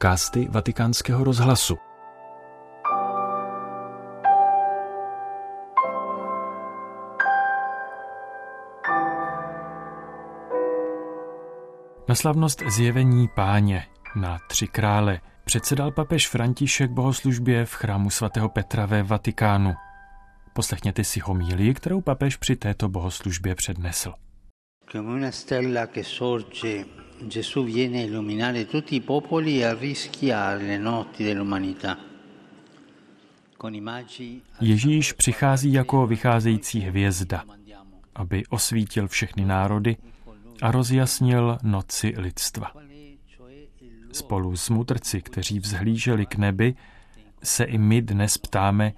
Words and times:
podcasty 0.00 0.48
Vatikánského 0.50 1.24
rozhlasu. 1.24 1.76
Na 12.08 12.14
slavnost 12.14 12.62
zjevení 12.76 13.28
páně 13.28 13.86
na 14.16 14.38
tři 14.48 14.68
krále 14.68 15.20
předsedal 15.44 15.90
papež 15.90 16.28
František 16.28 16.90
bohoslužbě 16.90 17.64
v 17.64 17.72
chrámu 17.72 18.10
svatého 18.10 18.48
Petra 18.48 18.86
ve 18.86 19.02
Vatikánu. 19.02 19.74
Poslechněte 20.52 21.04
si 21.04 21.20
homílii, 21.20 21.74
kterou 21.74 22.00
papež 22.00 22.36
při 22.36 22.56
této 22.56 22.88
bohoslužbě 22.88 23.54
přednesl. 23.54 24.12
Gesù 27.28 27.64
viene 27.64 28.00
a 28.00 28.04
illuminare 28.04 28.66
tutti 28.66 28.94
i 28.94 29.00
popoli 29.00 29.60
e 29.60 29.64
a 29.64 29.74
rischiare 29.74 30.64
le 30.64 30.78
notti 30.78 31.24
dell'umanità. 31.24 31.98
Ježíš 34.60 35.12
přichází 35.12 35.72
jako 35.72 36.06
vycházející 36.06 36.80
hvězda, 36.80 37.44
aby 38.14 38.46
osvítil 38.46 39.08
všechny 39.08 39.44
národy 39.44 39.96
a 40.62 40.70
rozjasnil 40.70 41.58
noci 41.62 42.14
lidstva. 42.16 42.72
Spolu 44.12 44.56
s 44.56 44.70
mudrci, 44.70 45.22
kteří 45.22 45.58
vzhlíželi 45.58 46.26
k 46.26 46.36
nebi, 46.36 46.74
se 47.42 47.64
i 47.64 47.78
my 47.78 48.02
dnes 48.02 48.38
ptáme, 48.38 48.92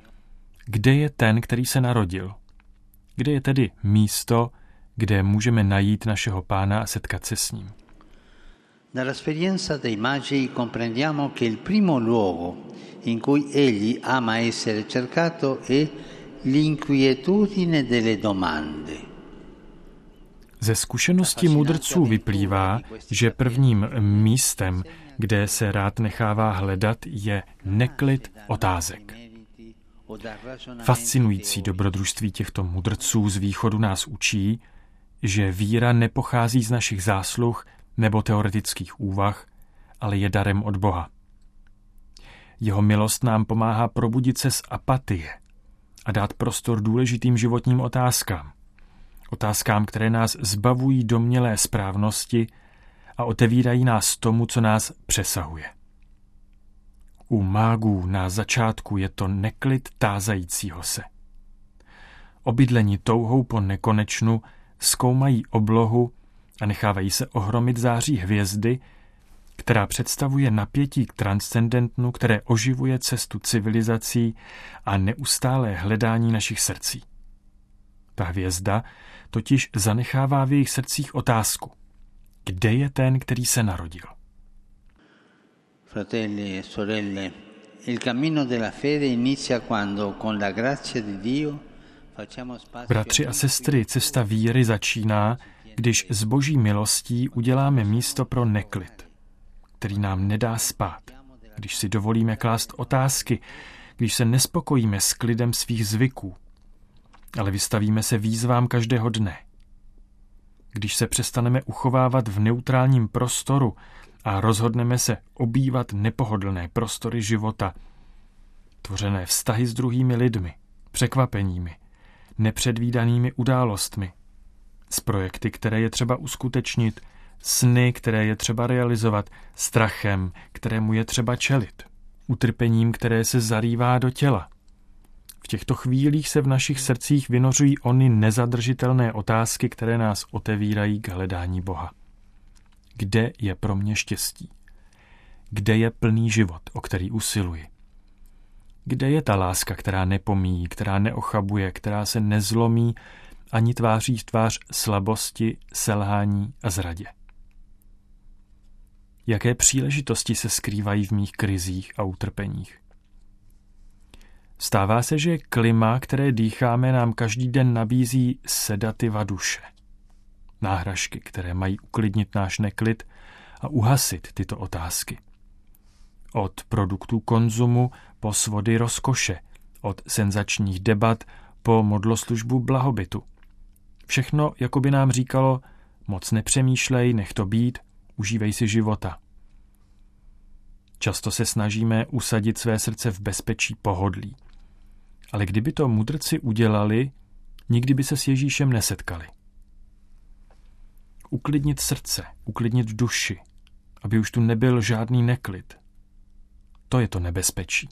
kde 0.64 0.94
je 0.94 1.10
ten, 1.10 1.40
který 1.40 1.66
se 1.66 1.80
narodil? 1.80 2.32
Kde 3.16 3.32
je 3.32 3.40
tedy 3.40 3.70
místo, 3.82 4.50
kde 4.96 5.22
můžeme 5.22 5.64
najít 5.64 6.06
našeho 6.06 6.42
pána 6.42 6.80
a 6.80 6.86
setkat 6.86 7.26
se 7.26 7.36
s 7.36 7.52
ním? 7.52 7.70
Dall'esperienza 8.94 9.78
dei 9.78 9.96
magi 9.96 10.50
comprendiamo 10.52 11.32
che 11.32 11.46
il 11.46 11.56
primo 11.56 11.98
luogo 11.98 12.66
in 13.04 13.20
cui 13.20 13.50
egli 13.50 13.98
ama 14.02 14.36
essere 14.36 14.86
cercato 14.86 15.60
è 15.60 15.88
l'inquietudine 16.42 17.86
delle 17.86 18.18
domande. 18.18 19.00
Ze 20.60 20.74
zkušenosti 20.74 21.48
mudrců 21.48 22.04
vyplývá, 22.04 22.80
že 23.10 23.30
prvním 23.30 23.88
místem, 23.98 24.82
kde 25.16 25.48
se 25.48 25.72
rád 25.72 25.98
nechává 25.98 26.52
hledat, 26.52 26.98
je 27.06 27.42
neklid 27.64 28.32
otázek. 28.46 29.14
Fascinující 30.82 31.62
dobrodružství 31.62 32.32
těchto 32.32 32.64
mudrců 32.64 33.28
z 33.28 33.36
východu 33.36 33.78
nás 33.78 34.06
učí, 34.06 34.60
že 35.22 35.52
víra 35.52 35.92
nepochází 35.92 36.62
z 36.62 36.70
našich 36.70 37.02
zásluh 37.02 37.64
nebo 37.96 38.22
teoretických 38.22 39.00
úvah, 39.00 39.46
ale 40.00 40.16
je 40.16 40.28
darem 40.28 40.62
od 40.62 40.76
Boha. 40.76 41.08
Jeho 42.60 42.82
milost 42.82 43.24
nám 43.24 43.44
pomáhá 43.44 43.88
probudit 43.88 44.38
se 44.38 44.50
z 44.50 44.62
apatie 44.68 45.38
a 46.06 46.12
dát 46.12 46.32
prostor 46.32 46.80
důležitým 46.80 47.36
životním 47.36 47.80
otázkám. 47.80 48.52
Otázkám, 49.30 49.84
které 49.84 50.10
nás 50.10 50.36
zbavují 50.40 51.04
domnělé 51.04 51.56
správnosti 51.56 52.46
a 53.16 53.24
otevírají 53.24 53.84
nás 53.84 54.16
tomu, 54.16 54.46
co 54.46 54.60
nás 54.60 54.92
přesahuje. 55.06 55.64
U 57.28 57.42
mágů 57.42 58.06
na 58.06 58.28
začátku 58.28 58.96
je 58.96 59.08
to 59.08 59.28
neklid 59.28 59.88
tázajícího 59.98 60.82
se. 60.82 61.02
Obydlení 62.42 62.98
touhou 62.98 63.42
po 63.42 63.60
nekonečnu 63.60 64.42
zkoumají 64.78 65.46
oblohu 65.46 66.12
a 66.62 66.66
nechávají 66.66 67.10
se 67.10 67.26
ohromit 67.26 67.76
září 67.76 68.16
hvězdy, 68.16 68.78
která 69.56 69.86
představuje 69.86 70.50
napětí 70.50 71.06
k 71.06 71.12
transcendentnu, 71.12 72.12
které 72.12 72.42
oživuje 72.42 72.98
cestu 72.98 73.38
civilizací 73.38 74.34
a 74.84 74.96
neustálé 74.96 75.74
hledání 75.74 76.32
našich 76.32 76.60
srdcí. 76.60 77.02
Ta 78.14 78.24
hvězda 78.24 78.84
totiž 79.30 79.70
zanechává 79.76 80.44
v 80.44 80.52
jejich 80.52 80.70
srdcích 80.70 81.14
otázku. 81.14 81.70
Kde 82.44 82.72
je 82.72 82.90
ten, 82.90 83.18
který 83.18 83.44
se 83.44 83.62
narodil? 83.62 84.04
Fratelli 85.84 86.58
e 86.58 86.62
sorelle, 86.62 87.30
il 87.86 87.98
cammino 87.98 88.44
della 88.44 88.70
fede 88.70 89.06
inizia 89.06 89.60
quando 89.60 90.12
con 90.12 90.38
la 90.38 90.50
grazia 90.50 91.02
di 91.02 91.16
Dio 91.16 91.58
Bratři 92.88 93.26
a 93.26 93.32
sestry, 93.32 93.84
cesta 93.86 94.22
víry 94.22 94.64
začíná, 94.64 95.38
když 95.76 96.06
z 96.10 96.24
boží 96.24 96.56
milostí 96.56 97.28
uděláme 97.28 97.84
místo 97.84 98.24
pro 98.24 98.44
neklid, 98.44 99.08
který 99.78 99.98
nám 99.98 100.28
nedá 100.28 100.58
spát, 100.58 101.02
když 101.56 101.76
si 101.76 101.88
dovolíme 101.88 102.36
klást 102.36 102.72
otázky, 102.76 103.40
když 103.96 104.14
se 104.14 104.24
nespokojíme 104.24 105.00
s 105.00 105.12
klidem 105.12 105.52
svých 105.52 105.86
zvyků, 105.86 106.36
ale 107.38 107.50
vystavíme 107.50 108.02
se 108.02 108.18
výzvám 108.18 108.66
každého 108.66 109.08
dne. 109.08 109.38
Když 110.72 110.96
se 110.96 111.06
přestaneme 111.06 111.62
uchovávat 111.62 112.28
v 112.28 112.40
neutrálním 112.40 113.08
prostoru 113.08 113.76
a 114.24 114.40
rozhodneme 114.40 114.98
se 114.98 115.16
obývat 115.34 115.92
nepohodlné 115.92 116.68
prostory 116.68 117.22
života, 117.22 117.74
tvořené 118.82 119.26
vztahy 119.26 119.66
s 119.66 119.74
druhými 119.74 120.16
lidmi, 120.16 120.54
překvapeními, 120.90 121.76
nepředvídanými 122.38 123.32
událostmi, 123.32 124.12
s 124.90 125.00
projekty, 125.00 125.50
které 125.50 125.80
je 125.80 125.90
třeba 125.90 126.16
uskutečnit, 126.16 127.00
sny, 127.42 127.92
které 127.92 128.24
je 128.24 128.36
třeba 128.36 128.66
realizovat, 128.66 129.30
strachem, 129.54 130.32
kterému 130.52 130.92
je 130.92 131.04
třeba 131.04 131.36
čelit, 131.36 131.82
utrpením, 132.26 132.92
které 132.92 133.24
se 133.24 133.40
zarývá 133.40 133.98
do 133.98 134.10
těla. 134.10 134.48
V 135.44 135.48
těchto 135.48 135.74
chvílích 135.74 136.28
se 136.28 136.40
v 136.40 136.46
našich 136.46 136.80
srdcích 136.80 137.28
vynořují 137.28 137.78
ony 137.78 138.08
nezadržitelné 138.08 139.12
otázky, 139.12 139.68
které 139.68 139.98
nás 139.98 140.24
otevírají 140.30 141.00
k 141.00 141.08
hledání 141.08 141.60
Boha. 141.60 141.90
Kde 142.94 143.32
je 143.38 143.54
pro 143.54 143.76
mě 143.76 143.96
štěstí? 143.96 144.50
Kde 145.50 145.76
je 145.76 145.90
plný 145.90 146.30
život, 146.30 146.62
o 146.72 146.80
který 146.80 147.10
usiluji? 147.10 147.71
Kde 148.84 149.10
je 149.10 149.22
ta 149.22 149.36
láska, 149.36 149.74
která 149.74 150.04
nepomíjí, 150.04 150.68
která 150.68 150.98
neochabuje, 150.98 151.72
která 151.72 152.06
se 152.06 152.20
nezlomí 152.20 152.94
ani 153.52 153.74
tváří 153.74 154.18
v 154.18 154.24
tvář 154.24 154.58
slabosti, 154.72 155.56
selhání 155.72 156.54
a 156.62 156.70
zradě? 156.70 157.04
Jaké 159.26 159.54
příležitosti 159.54 160.34
se 160.34 160.48
skrývají 160.48 161.06
v 161.06 161.10
mých 161.10 161.32
krizích 161.32 161.92
a 161.96 162.02
utrpeních? 162.02 162.78
Stává 164.58 165.02
se, 165.02 165.18
že 165.18 165.38
klima, 165.38 166.00
které 166.00 166.32
dýcháme, 166.32 166.92
nám 166.92 167.12
každý 167.12 167.48
den 167.48 167.74
nabízí 167.74 168.40
sedativa 168.46 169.24
duše. 169.24 169.60
Náhražky, 170.60 171.20
které 171.20 171.54
mají 171.54 171.78
uklidnit 171.80 172.34
náš 172.34 172.58
neklid 172.58 173.02
a 173.60 173.68
uhasit 173.68 174.28
tyto 174.34 174.58
otázky. 174.58 175.18
Od 176.32 176.64
produktů 176.68 177.20
konzumu 177.20 177.90
po 178.20 178.32
svody 178.32 178.76
rozkoše, 178.76 179.38
od 179.80 180.02
senzačních 180.08 180.80
debat 180.80 181.24
po 181.62 181.82
modloslužbu 181.82 182.60
blahobytu. 182.60 183.22
Všechno, 184.06 184.52
jako 184.60 184.80
by 184.80 184.90
nám 184.90 185.10
říkalo, 185.10 185.60
moc 186.08 186.32
nepřemýšlej, 186.32 187.14
nech 187.14 187.32
to 187.32 187.46
být, 187.46 187.78
užívej 188.16 188.52
si 188.52 188.68
života. 188.68 189.18
Často 190.98 191.30
se 191.30 191.44
snažíme 191.44 192.06
usadit 192.06 192.58
své 192.58 192.78
srdce 192.78 193.10
v 193.10 193.20
bezpečí 193.20 193.74
pohodlí. 193.82 194.36
Ale 195.32 195.46
kdyby 195.46 195.72
to 195.72 195.88
mudrci 195.88 196.40
udělali, 196.40 197.10
nikdy 197.68 197.94
by 197.94 198.04
se 198.04 198.16
s 198.16 198.28
Ježíšem 198.28 198.72
nesetkali. 198.72 199.26
Uklidnit 201.30 201.80
srdce, 201.80 202.24
uklidnit 202.44 202.92
duši, 202.92 203.40
aby 204.02 204.18
už 204.18 204.30
tu 204.30 204.40
nebyl 204.40 204.80
žádný 204.80 205.22
neklid. 205.22 205.81
To 206.92 207.00
je 207.00 207.08
to 207.08 207.20
nebezpečí. 207.20 207.88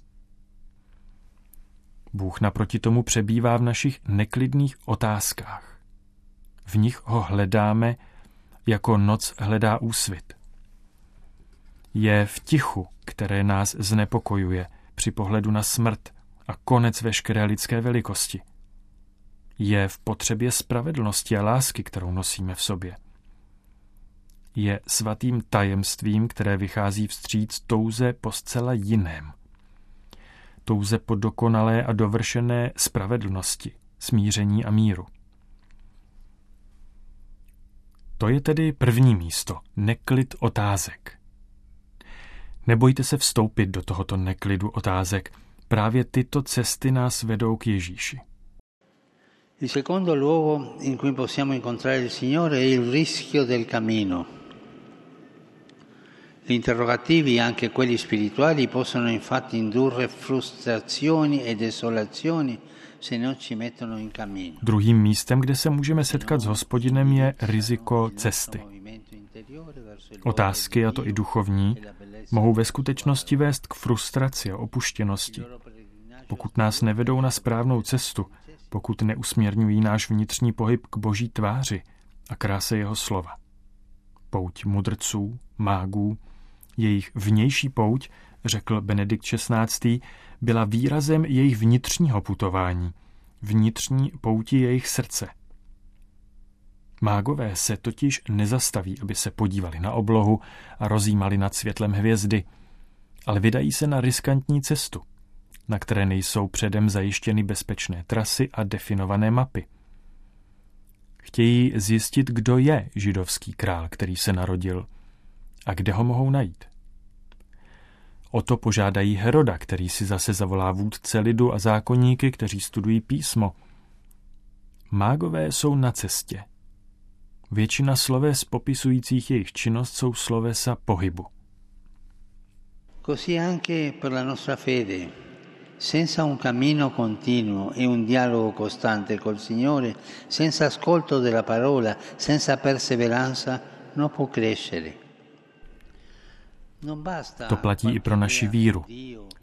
Bůh 2.13 2.41
naproti 2.41 2.79
tomu 2.79 3.03
přebývá 3.03 3.57
v 3.57 3.63
našich 3.63 4.01
neklidných 4.09 4.77
otázkách. 4.85 5.81
V 6.67 6.75
nich 6.75 7.03
ho 7.05 7.23
hledáme, 7.23 7.97
jako 8.67 8.99
noc 8.99 9.35
hledá 9.39 9.79
úsvit. 9.79 10.33
Je 11.95 12.27
v 12.27 12.41
tichu, 12.41 12.89
které 13.05 13.45
nás 13.45 13.77
znepokojuje 13.79 14.67
při 14.95 15.11
pohledu 15.11 15.51
na 15.51 15.63
smrt 15.63 16.15
a 16.49 16.57
konec 16.65 17.03
veškeré 17.03 17.45
lidské 17.45 17.81
velikosti. 17.81 18.43
Je 19.59 19.89
v 19.89 19.99
potřebě 19.99 20.53
spravedlnosti 20.53 21.37
a 21.37 21.43
lásky, 21.43 21.83
kterou 21.83 22.13
nosíme 22.13 22.55
v 22.55 22.63
sobě. 22.63 22.97
Je 24.55 24.81
svatým 24.87 25.43
tajemstvím, 25.51 26.29
které 26.29 26.57
vychází 26.57 27.07
vstříc 27.07 27.61
touze 27.61 28.13
po 28.13 28.33
zcela 28.33 28.73
jiném– 28.73 29.33
touze 30.71 30.99
po 30.99 31.15
dokonalé 31.15 31.83
a 31.85 31.93
dovršené 31.93 32.73
spravedlnosti, 32.77 33.73
smíření 33.99 34.65
a 34.65 34.71
míru. 34.71 35.07
To 38.19 38.29
je 38.29 38.41
tedy 38.41 38.73
první 38.73 39.15
místo, 39.15 39.59
neklid 39.77 40.35
otázek. 40.41 41.19
Nebojte 42.67 43.05
se 43.05 43.17
vstoupit 43.17 43.67
do 43.67 43.83
tohoto 43.83 44.17
neklidu 44.17 44.69
otázek. 44.71 45.33
Právě 45.69 46.05
tyto 46.05 46.43
cesty 46.43 46.91
nás 46.91 47.23
vedou 47.23 47.57
k 47.57 47.67
Ježíši. 47.67 48.21
Il 49.61 49.69
secondo 49.69 50.15
luogo 50.15 50.77
in 50.81 50.97
cui 50.97 51.13
possiamo 51.13 51.53
incontrare 51.53 51.99
il 51.99 52.11
Signore 52.11 52.59
è 52.59 52.65
il 52.65 52.91
rischio 52.91 53.45
del 53.45 53.65
cammino. 53.65 54.40
Gli 56.51 56.55
interrogativi, 56.55 57.39
anche 57.39 57.71
quelli 57.71 57.97
spirituali, 57.97 58.67
possono 58.67 59.09
infatti 59.09 59.57
indurre 59.57 60.09
frustrazioni 60.09 61.45
e 61.45 61.55
desolazioni. 61.55 62.59
Druhým 64.63 65.03
místem, 65.03 65.41
kde 65.41 65.57
se 65.57 65.71
můžeme 65.71 66.05
setkat 66.05 66.41
s 66.41 66.45
hospodinem, 66.45 67.13
je 67.13 67.35
riziko 67.43 68.11
cesty. 68.17 68.61
Otázky, 70.25 70.87
a 70.87 70.93
to 70.93 71.07
i 71.07 71.13
duchovní, 71.13 71.77
mohou 72.33 72.55
ve 72.55 72.65
skutečnosti 72.65 73.37
vést 73.37 73.67
k 73.67 73.75
frustraci 73.75 74.51
a 74.51 74.57
opuštěnosti, 74.57 75.43
pokud 76.27 76.59
nás 76.59 76.83
nevedou 76.83 77.21
na 77.21 77.31
správnou 77.31 77.83
cestu, 77.83 78.27
pokud 78.69 79.03
neusměrňují 79.03 79.81
náš 79.81 80.11
vnitřní 80.11 80.53
pohyb 80.53 80.87
k 80.87 80.97
boží 80.97 81.29
tváři 81.29 81.83
a 82.31 82.37
kráse 82.37 82.77
jeho 82.77 82.97
slova. 82.97 83.31
Pouť 84.31 84.65
mudrců, 84.65 85.39
mágů, 85.59 86.19
jejich 86.83 87.11
vnější 87.15 87.69
pouť, 87.69 88.09
řekl 88.45 88.81
Benedikt 88.81 89.25
XVI., 89.25 90.01
byla 90.41 90.65
výrazem 90.65 91.25
jejich 91.25 91.57
vnitřního 91.57 92.21
putování, 92.21 92.91
vnitřní 93.43 94.13
pouti 94.21 94.61
jejich 94.61 94.89
srdce. 94.89 95.29
Mágové 97.01 97.57
se 97.57 97.77
totiž 97.77 98.23
nezastaví, 98.29 99.01
aby 99.03 99.15
se 99.15 99.31
podívali 99.31 99.81
na 99.81 99.93
oblohu 99.93 100.41
a 100.79 100.89
rozjímali 100.89 101.39
nad 101.39 101.55
světlem 101.55 101.93
hvězdy, 101.93 102.45
ale 103.27 103.41
vydají 103.41 103.73
se 103.73 103.87
na 103.87 104.01
riskantní 104.01 104.63
cestu, 104.63 105.03
na 105.69 105.79
které 105.79 106.07
nejsou 106.07 106.49
předem 106.49 106.91
zajištěny 106.91 107.43
bezpečné 107.43 108.05
trasy 108.07 108.49
a 108.53 108.65
definované 108.65 109.31
mapy. 109.31 109.67
Chtějí 111.23 111.73
zjistit, 111.75 112.31
kdo 112.31 112.59
je 112.59 112.91
židovský 112.97 113.53
král, 113.53 113.89
který 113.91 114.17
se 114.17 114.33
narodil 114.33 114.87
a 115.67 115.75
kde 115.75 115.93
ho 115.93 116.05
mohou 116.05 116.31
najít. 116.31 116.70
O 118.31 118.43
to 118.43 118.57
požádají 118.57 119.17
Heroda, 119.17 119.59
který 119.59 119.89
si 119.89 120.05
zase 120.05 120.33
zavolá 120.33 120.73
vůdce 120.73 121.19
lidu 121.19 121.55
a 121.55 121.59
zákonníky, 121.59 122.31
kteří 122.31 122.61
studují 122.61 123.01
písmo. 123.01 123.53
Mágové 124.91 125.53
jsou 125.53 125.75
na 125.75 125.93
cestě. 125.93 126.45
Většina 127.51 127.97
sloves 127.97 128.45
popisujících 128.45 129.31
jejich 129.31 129.53
činnost 129.53 129.95
jsou 129.95 130.15
slovesa 130.15 130.77
pohybu. 130.85 131.27
Così 133.03 133.39
anche 133.39 133.93
per 133.93 134.13
la 134.13 134.23
nostra 134.23 134.57
fede. 134.57 135.09
Senza 135.79 136.25
un 136.25 136.37
cammino 136.37 136.91
continuo 136.91 137.73
e 137.75 137.87
un 137.87 138.05
dialogo 138.05 138.53
costante 138.53 139.19
col 139.19 139.39
Signore, 139.39 139.95
senza 140.29 140.67
ascolto 140.67 141.21
della 141.21 141.43
parola, 141.43 141.97
senza 142.17 142.57
perseveranza, 142.57 143.61
non 143.95 144.11
può 144.11 144.27
crescere. 144.27 145.10
To 147.49 147.57
platí 147.57 147.91
i 147.91 148.01
pro 148.01 148.17
naši 148.17 148.49
víru. 148.49 148.85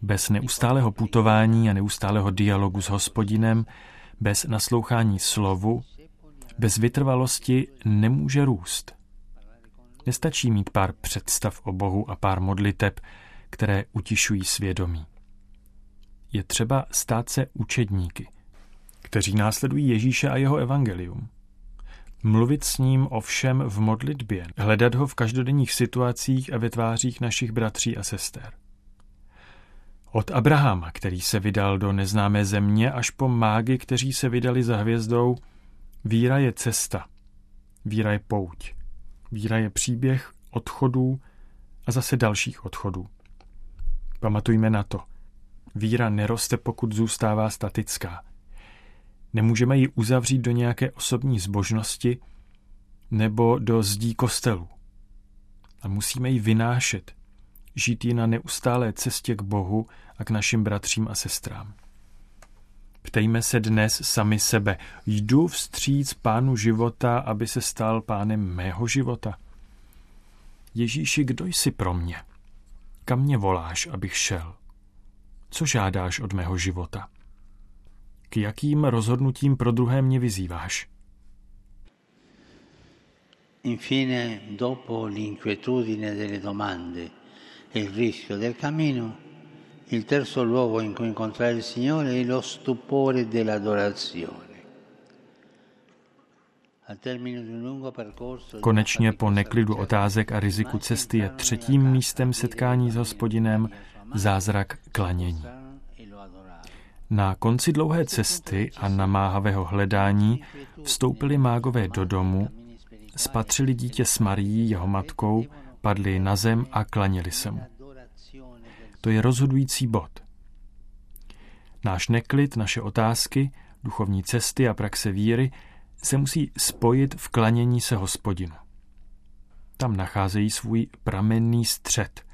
Bez 0.01 0.30
neustálého 0.30 0.92
putování 0.92 1.69
a 1.69 1.74
neustálého 1.74 2.31
dialogu 2.31 2.81
s 2.81 2.89
hospodinem, 2.89 3.66
bez 4.19 4.44
naslouchání 4.44 5.19
slovu, 5.19 5.81
bez 6.57 6.78
vytrvalosti 6.78 7.68
nemůže 7.86 8.45
růst. 8.45 8.95
Nestačí 10.06 10.51
mít 10.51 10.69
pár 10.69 10.94
představ 11.01 11.62
o 11.63 11.72
Bohu 11.72 12.10
a 12.10 12.16
pár 12.16 12.42
modliteb, 12.42 13.00
které 13.50 13.86
utišují 13.94 14.44
svědomí. 14.45 15.06
Je 16.34 16.44
třeba 16.44 16.86
stát 16.92 17.30
se 17.30 17.48
učedníky, 17.54 18.30
kteří 19.01 19.36
následují 19.36 19.88
Ježíše 19.88 20.30
a 20.30 20.38
jeho 20.38 20.57
evangelium. 20.57 21.30
Mluvit 22.27 22.63
s 22.63 22.77
ním 22.77 23.07
o 23.07 23.21
všem 23.21 23.63
v 23.68 23.79
modlitbě, 23.79 24.47
hledat 24.57 24.95
ho 24.95 25.07
v 25.07 25.15
každodenních 25.15 25.74
situacích 25.74 26.53
a 26.53 26.57
ve 26.57 26.69
tvářích 26.69 27.21
našich 27.21 27.51
bratří 27.51 27.97
a 27.97 28.03
sester. 28.03 28.53
Od 30.12 30.31
Abrahama, 30.31 30.91
který 30.91 31.21
se 31.21 31.39
vydal 31.39 31.77
do 31.77 31.91
neznámé 31.94 32.45
země, 32.45 32.91
až 32.91 33.09
po 33.09 33.27
mágy, 33.27 33.77
kteří 33.77 34.13
se 34.13 34.29
vydali 34.29 34.63
za 34.63 34.77
hvězdou, 34.77 35.35
víra 36.06 36.38
je 36.38 36.53
cesta, 36.53 37.06
víra 37.85 38.12
je 38.12 38.19
pouť, 38.19 38.74
víra 39.31 39.57
je 39.57 39.69
příběh 39.69 40.31
odchodů 40.51 41.19
a 41.85 41.91
zase 41.91 42.18
dalších 42.18 42.65
odchodů. 42.65 43.07
Pamatujme 44.19 44.69
na 44.69 44.83
to. 44.83 45.00
Víra 45.75 46.09
neroste, 46.09 46.57
pokud 46.57 46.94
zůstává 46.94 47.50
statická– 47.50 48.21
Nemůžeme 49.38 49.78
ji 49.78 49.88
uzavřít 49.88 50.38
do 50.38 50.51
nějaké 50.51 50.92
osobní 50.92 51.39
zbožnosti 51.39 52.19
nebo 53.12 53.60
do 53.60 53.84
zdí 53.84 54.16
kostelu. 54.16 54.68
A 55.81 55.88
musíme 55.88 56.30
ji 56.30 56.39
vynášet, 56.39 57.16
žít 57.75 58.06
ji 58.06 58.13
na 58.13 58.28
neustálé 58.28 58.94
cestě 58.94 59.36
k 59.36 59.42
Bohu 59.42 59.88
a 60.18 60.24
k 60.24 60.30
našim 60.30 60.63
bratřím 60.63 61.07
a 61.07 61.16
sestrám. 61.16 61.74
Ptejme 63.01 63.42
se 63.42 63.60
dnes 63.60 64.01
sami 64.04 64.39
sebe. 64.39 64.78
Jdu 65.06 65.48
vstříc 65.48 66.13
pánu 66.13 66.56
života, 66.56 67.19
aby 67.19 67.48
se 67.48 67.62
stal 67.62 68.01
pánem 68.01 68.56
mého 68.56 68.88
života? 68.88 69.38
Ježíši, 70.75 71.24
kdo 71.24 71.45
jsi 71.45 71.72
pro 71.72 71.94
mě? 71.94 72.16
Kam 73.06 73.22
mě 73.22 73.38
voláš, 73.38 73.88
abych 73.88 74.18
šel? 74.18 74.56
Co 75.50 75.66
žádáš 75.66 76.19
od 76.19 76.34
mého 76.34 76.57
života? 76.57 77.07
K 78.29 78.38
jakým 78.38 78.83
rozhodnutím 78.83 79.57
pro 79.57 79.71
druhé 79.71 80.01
mě 80.01 80.19
vyzýváš? 80.19 80.88
Infine, 83.63 84.39
dopo 84.50 85.06
l'inquietudine 85.06 86.15
delle 86.15 86.39
domande 86.39 87.09
e 87.74 87.79
il 87.79 87.89
rischio 87.89 88.38
del 88.38 88.56
cammino, 88.56 89.15
il 89.89 90.06
terzo 90.06 90.44
luogo 90.44 90.79
in 90.81 90.94
cui 90.94 91.07
incontrare 91.07 91.53
il 91.53 91.63
Signore 91.63 92.21
è 92.21 92.24
lo 92.24 92.41
stupore 92.41 93.25
dell'adorazione. 93.25 94.48
Konečně 98.62 99.13
po 99.13 99.29
neklidu 99.29 99.75
otázek 99.75 100.31
a 100.31 100.39
riziku 100.39 100.77
cesty 100.77 101.17
je 101.17 101.29
třetím 101.29 101.91
místem 101.91 102.34
setkání 102.34 102.91
s 102.91 102.96
hospodinem 102.96 103.69
zázrak 104.13 104.77
klanění. 104.91 105.43
Na 107.10 107.36
konci 107.36 107.74
dlouhé 107.74 108.06
cesty 108.06 108.72
a 108.78 108.90
namáhavého 108.90 109.66
hledání 109.66 110.42
vstoupili 110.84 111.38
mágové 111.38 111.88
do 111.88 112.06
domu, 112.06 112.48
spatřili 113.16 113.74
dítě 113.74 114.06
s 114.06 114.20
Marií, 114.20 114.70
jeho 114.70 114.88
matkou, 114.88 115.46
padli 115.82 116.20
na 116.20 116.36
zem 116.36 116.66
a 116.72 116.84
klaněli 116.84 117.32
se 117.32 117.52
mu. 117.52 117.62
To 119.02 119.10
je 119.10 119.22
rozhodující 119.22 119.88
bod. 119.88 120.10
Náš 121.86 122.10
neklid, 122.10 122.58
naše 122.58 122.82
otázky, 122.82 123.52
duchovní 123.84 124.24
cesty 124.24 124.68
a 124.68 124.74
praxe 124.74 125.12
víry 125.12 125.52
se 126.04 126.18
musí 126.18 126.52
spojit 126.58 127.16
v 127.16 127.30
klanění 127.30 127.82
se 127.82 127.96
hospodinu. 127.96 128.56
Tam 129.78 129.96
nacházejí 129.98 130.50
svůj 130.50 130.88
pramenný 131.04 131.66
střed, 131.66 132.26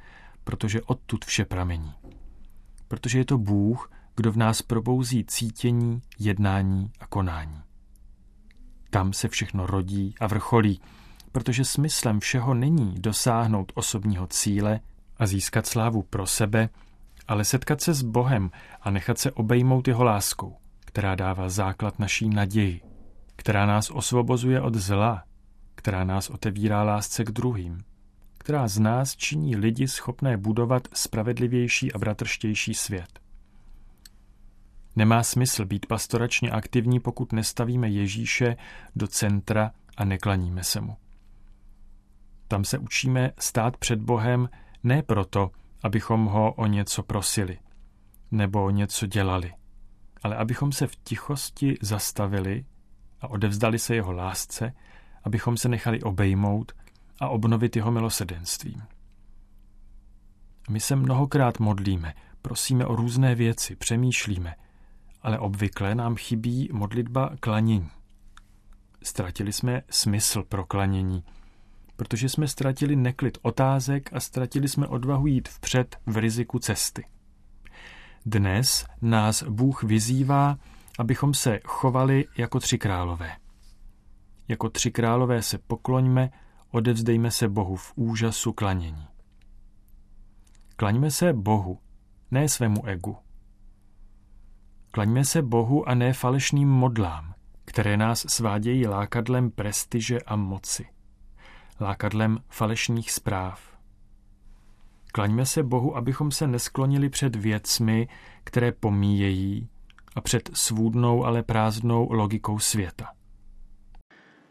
protože 0.43 0.81
odtud 0.81 1.25
vše 1.25 1.45
pramení. 1.45 1.93
Protože 2.87 3.17
je 3.17 3.25
to 3.25 3.37
Bůh, 3.37 3.91
kdo 4.15 4.31
v 4.31 4.37
nás 4.37 4.61
probouzí 4.61 5.25
cítění, 5.25 6.01
jednání 6.19 6.91
a 6.99 7.07
konání. 7.07 7.61
Tam 8.89 9.13
se 9.13 9.27
všechno 9.27 9.67
rodí 9.67 10.15
a 10.19 10.27
vrcholí, 10.27 10.81
protože 11.31 11.65
smyslem 11.65 12.19
všeho 12.19 12.53
není 12.53 12.95
dosáhnout 12.99 13.71
osobního 13.75 14.27
cíle 14.27 14.79
a 15.17 15.27
získat 15.27 15.67
slávu 15.67 16.03
pro 16.03 16.27
sebe, 16.27 16.69
ale 17.27 17.45
setkat 17.45 17.81
se 17.81 17.93
s 17.93 18.01
Bohem 18.01 18.51
a 18.81 18.91
nechat 18.91 19.17
se 19.17 19.31
obejmout 19.31 19.87
jeho 19.87 20.03
láskou, 20.03 20.55
která 20.79 21.15
dává 21.15 21.49
základ 21.49 21.99
naší 21.99 22.29
naději, 22.29 22.81
která 23.35 23.65
nás 23.65 23.89
osvobozuje 23.89 24.61
od 24.61 24.75
zla, 24.75 25.23
která 25.75 26.03
nás 26.03 26.29
otevírá 26.29 26.83
lásce 26.83 27.23
k 27.23 27.31
druhým, 27.31 27.83
která 28.37 28.67
z 28.67 28.79
nás 28.79 29.15
činí 29.15 29.55
lidi 29.55 29.87
schopné 29.87 30.37
budovat 30.37 30.87
spravedlivější 30.93 31.93
a 31.93 31.97
bratrštější 31.97 32.73
svět. 32.73 33.22
Nemá 34.95 35.23
smysl 35.23 35.65
být 35.65 35.85
pastoračně 35.85 36.51
aktivní, 36.51 36.99
pokud 36.99 37.33
nestavíme 37.33 37.89
Ježíše 37.89 38.55
do 38.95 39.07
centra 39.07 39.71
a 39.97 40.05
neklaníme 40.05 40.63
se 40.63 40.81
mu. 40.81 40.97
Tam 42.47 42.63
se 42.63 42.77
učíme 42.77 43.31
stát 43.39 43.77
před 43.77 43.99
Bohem 43.99 44.49
ne 44.83 45.03
proto, 45.03 45.51
abychom 45.83 46.25
ho 46.25 46.53
o 46.53 46.65
něco 46.65 47.03
prosili 47.03 47.59
nebo 48.31 48.69
něco 48.69 49.05
dělali, 49.05 49.53
ale 50.23 50.35
abychom 50.35 50.71
se 50.71 50.87
v 50.87 50.95
tichosti 50.95 51.77
zastavili 51.81 52.65
a 53.21 53.27
odevzdali 53.27 53.79
se 53.79 53.95
jeho 53.95 54.11
lásce, 54.11 54.73
abychom 55.23 55.57
se 55.57 55.69
nechali 55.69 56.01
obejmout 56.01 56.71
a 57.19 57.29
obnovit 57.29 57.75
jeho 57.75 57.91
milosedenstvím. 57.91 58.83
My 60.69 60.79
se 60.79 60.95
mnohokrát 60.95 61.59
modlíme, 61.59 62.13
prosíme 62.41 62.85
o 62.85 62.95
různé 62.95 63.35
věci, 63.35 63.75
přemýšlíme, 63.75 64.55
ale 65.23 65.39
obvykle 65.39 65.95
nám 65.95 66.15
chybí 66.15 66.69
modlitba 66.73 67.31
klanění. 67.39 67.89
Ztratili 69.03 69.53
jsme 69.53 69.81
smysl 69.89 70.43
pro 70.43 70.65
klanění, 70.65 71.23
protože 71.95 72.29
jsme 72.29 72.47
ztratili 72.47 72.95
neklid 72.95 73.37
otázek 73.41 74.09
a 74.13 74.19
ztratili 74.19 74.67
jsme 74.67 74.87
odvahu 74.87 75.27
jít 75.27 75.47
vpřed 75.47 75.97
v 76.05 76.17
riziku 76.17 76.59
cesty. 76.59 77.05
Dnes 78.25 78.85
nás 79.01 79.43
Bůh 79.43 79.83
vyzývá, 79.83 80.57
abychom 80.99 81.33
se 81.33 81.59
chovali 81.65 82.25
jako 82.37 82.59
tři 82.59 82.77
králové. 82.77 83.37
Jako 84.47 84.69
tři 84.69 84.91
králové 84.91 85.41
se 85.41 85.57
pokloňme, 85.57 86.31
odevzdejme 86.71 87.31
se 87.31 87.49
Bohu 87.49 87.75
v 87.75 87.93
úžasu 87.95 88.53
klanění. 88.53 89.07
Klaňme 90.75 91.11
se 91.11 91.33
Bohu, 91.33 91.79
ne 92.31 92.49
svému 92.49 92.85
egu. 92.85 93.22
Klaňme 94.95 95.25
se 95.25 95.41
Bohu 95.41 95.89
a 95.89 95.95
ne 95.95 96.13
falešným 96.13 96.69
modlám, 96.69 97.33
které 97.65 97.97
nás 97.97 98.25
svádějí 98.29 98.87
lákadlem 98.87 99.51
prestiže 99.51 100.19
a 100.19 100.35
moci, 100.35 100.85
lákadlem 101.81 102.39
falešných 102.49 103.11
zpráv. 103.11 103.77
Klaňme 105.11 105.45
se 105.45 105.63
Bohu, 105.63 105.97
abychom 105.97 106.31
se 106.31 106.47
nesklonili 106.47 107.09
před 107.09 107.35
věcmi, 107.35 108.07
které 108.43 108.71
pomíjejí, 108.71 109.67
a 110.15 110.21
před 110.21 110.49
svůdnou, 110.53 111.25
ale 111.25 111.43
prázdnou 111.43 112.11
logikou 112.11 112.59
světa. 112.59 113.11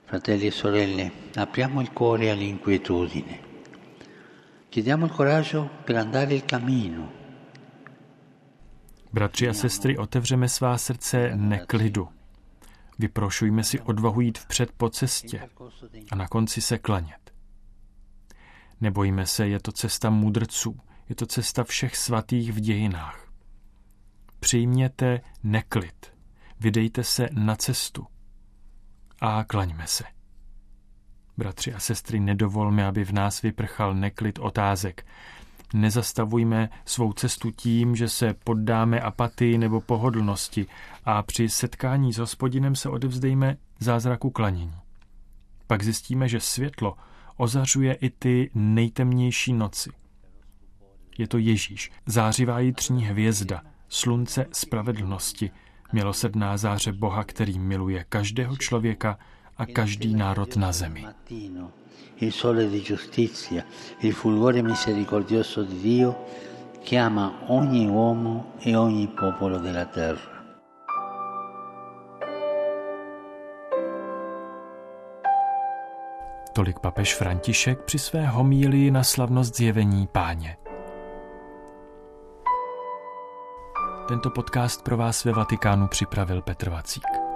Fratelli 0.06 0.48
e 0.48 0.52
sorelle, 0.52 1.10
apriamo 1.42 1.80
il 1.80 1.88
cuore 1.88 2.30
all'inquietudine. 2.30 3.38
Chiediamo 4.70 5.06
il 5.06 5.12
coraggio 5.12 5.68
per 5.84 5.96
andare 5.96 6.34
il 6.34 6.42
cammino. 6.42 7.21
Bratři 9.12 9.48
a 9.48 9.52
sestry, 9.54 9.98
otevřeme 9.98 10.48
svá 10.48 10.78
srdce 10.78 11.30
neklidu. 11.36 12.08
Vyprošujme 12.98 13.64
si 13.64 13.80
odvahu 13.80 14.20
jít 14.20 14.38
vpřed 14.38 14.72
po 14.72 14.90
cestě 14.90 15.48
a 16.10 16.16
na 16.16 16.28
konci 16.28 16.60
se 16.60 16.78
klanět. 16.78 17.32
Nebojíme 18.80 19.26
se, 19.26 19.48
je 19.48 19.60
to 19.60 19.72
cesta 19.72 20.10
mudrců, 20.10 20.80
je 21.08 21.14
to 21.14 21.26
cesta 21.26 21.64
všech 21.64 21.96
svatých 21.96 22.52
v 22.52 22.60
dějinách. 22.60 23.32
Přijměte 24.40 25.20
neklid, 25.42 26.12
vydejte 26.60 27.04
se 27.04 27.28
na 27.32 27.56
cestu 27.56 28.06
a 29.20 29.44
klaňme 29.44 29.86
se. 29.86 30.04
Bratři 31.36 31.74
a 31.74 31.78
sestry, 31.78 32.20
nedovolme, 32.20 32.86
aby 32.86 33.04
v 33.04 33.12
nás 33.12 33.42
vyprchal 33.42 33.94
neklid 33.94 34.38
otázek. 34.38 35.06
Nezastavujme 35.74 36.68
svou 36.84 37.12
cestu 37.12 37.50
tím, 37.50 37.96
že 37.96 38.08
se 38.08 38.34
poddáme 38.44 39.00
apatii 39.00 39.58
nebo 39.58 39.80
pohodlnosti 39.80 40.66
a 41.04 41.22
při 41.22 41.48
setkání 41.48 42.12
s 42.12 42.18
hospodinem 42.18 42.76
se 42.76 42.88
odevzdejme 42.88 43.56
zázraku 43.78 44.30
klanění. 44.30 44.74
Pak 45.66 45.82
zjistíme, 45.82 46.28
že 46.28 46.40
světlo 46.40 46.96
ozařuje 47.36 47.94
i 47.94 48.10
ty 48.10 48.50
nejtemnější 48.54 49.52
noci. 49.52 49.90
Je 51.18 51.28
to 51.28 51.38
Ježíš, 51.38 51.90
zářivá 52.06 52.60
jitřní 52.60 53.04
hvězda, 53.04 53.62
slunce 53.88 54.46
spravedlnosti, 54.52 55.50
milosrdná 55.92 56.56
záře 56.56 56.92
Boha, 56.92 57.24
který 57.24 57.58
miluje 57.58 58.04
každého 58.08 58.56
člověka 58.56 59.18
a 59.56 59.66
každý 59.66 60.14
národ 60.14 60.56
na 60.56 60.72
zemi. 60.72 61.06
Il 62.18 62.32
sole 62.32 62.68
di 62.68 62.80
giustizia, 62.82 63.64
il 64.00 64.12
fulgore 64.12 64.62
misericordioso 64.62 65.62
di 65.62 65.80
Dio 65.80 66.24
chiama 66.82 67.32
ogni 67.46 67.88
uomo 67.88 68.52
e 68.60 68.76
ogni 68.76 69.08
popolo 69.08 69.58
della 69.58 69.86
terra. 69.86 70.30
Tolik 76.52 76.78
papež 76.78 77.14
František 77.14 77.82
při 77.82 77.98
své 77.98 78.26
homílii 78.26 78.90
na 78.90 79.02
slavnost 79.02 79.56
zjevení 79.56 80.06
páně. 80.06 80.56
Tento 84.08 84.30
podcast 84.30 84.82
pro 84.82 84.96
vás 84.96 85.24
ve 85.24 85.32
Vatikánu 85.32 85.88
připravil 85.88 86.42
Petr 86.42 86.70
Vacík. 86.70 87.31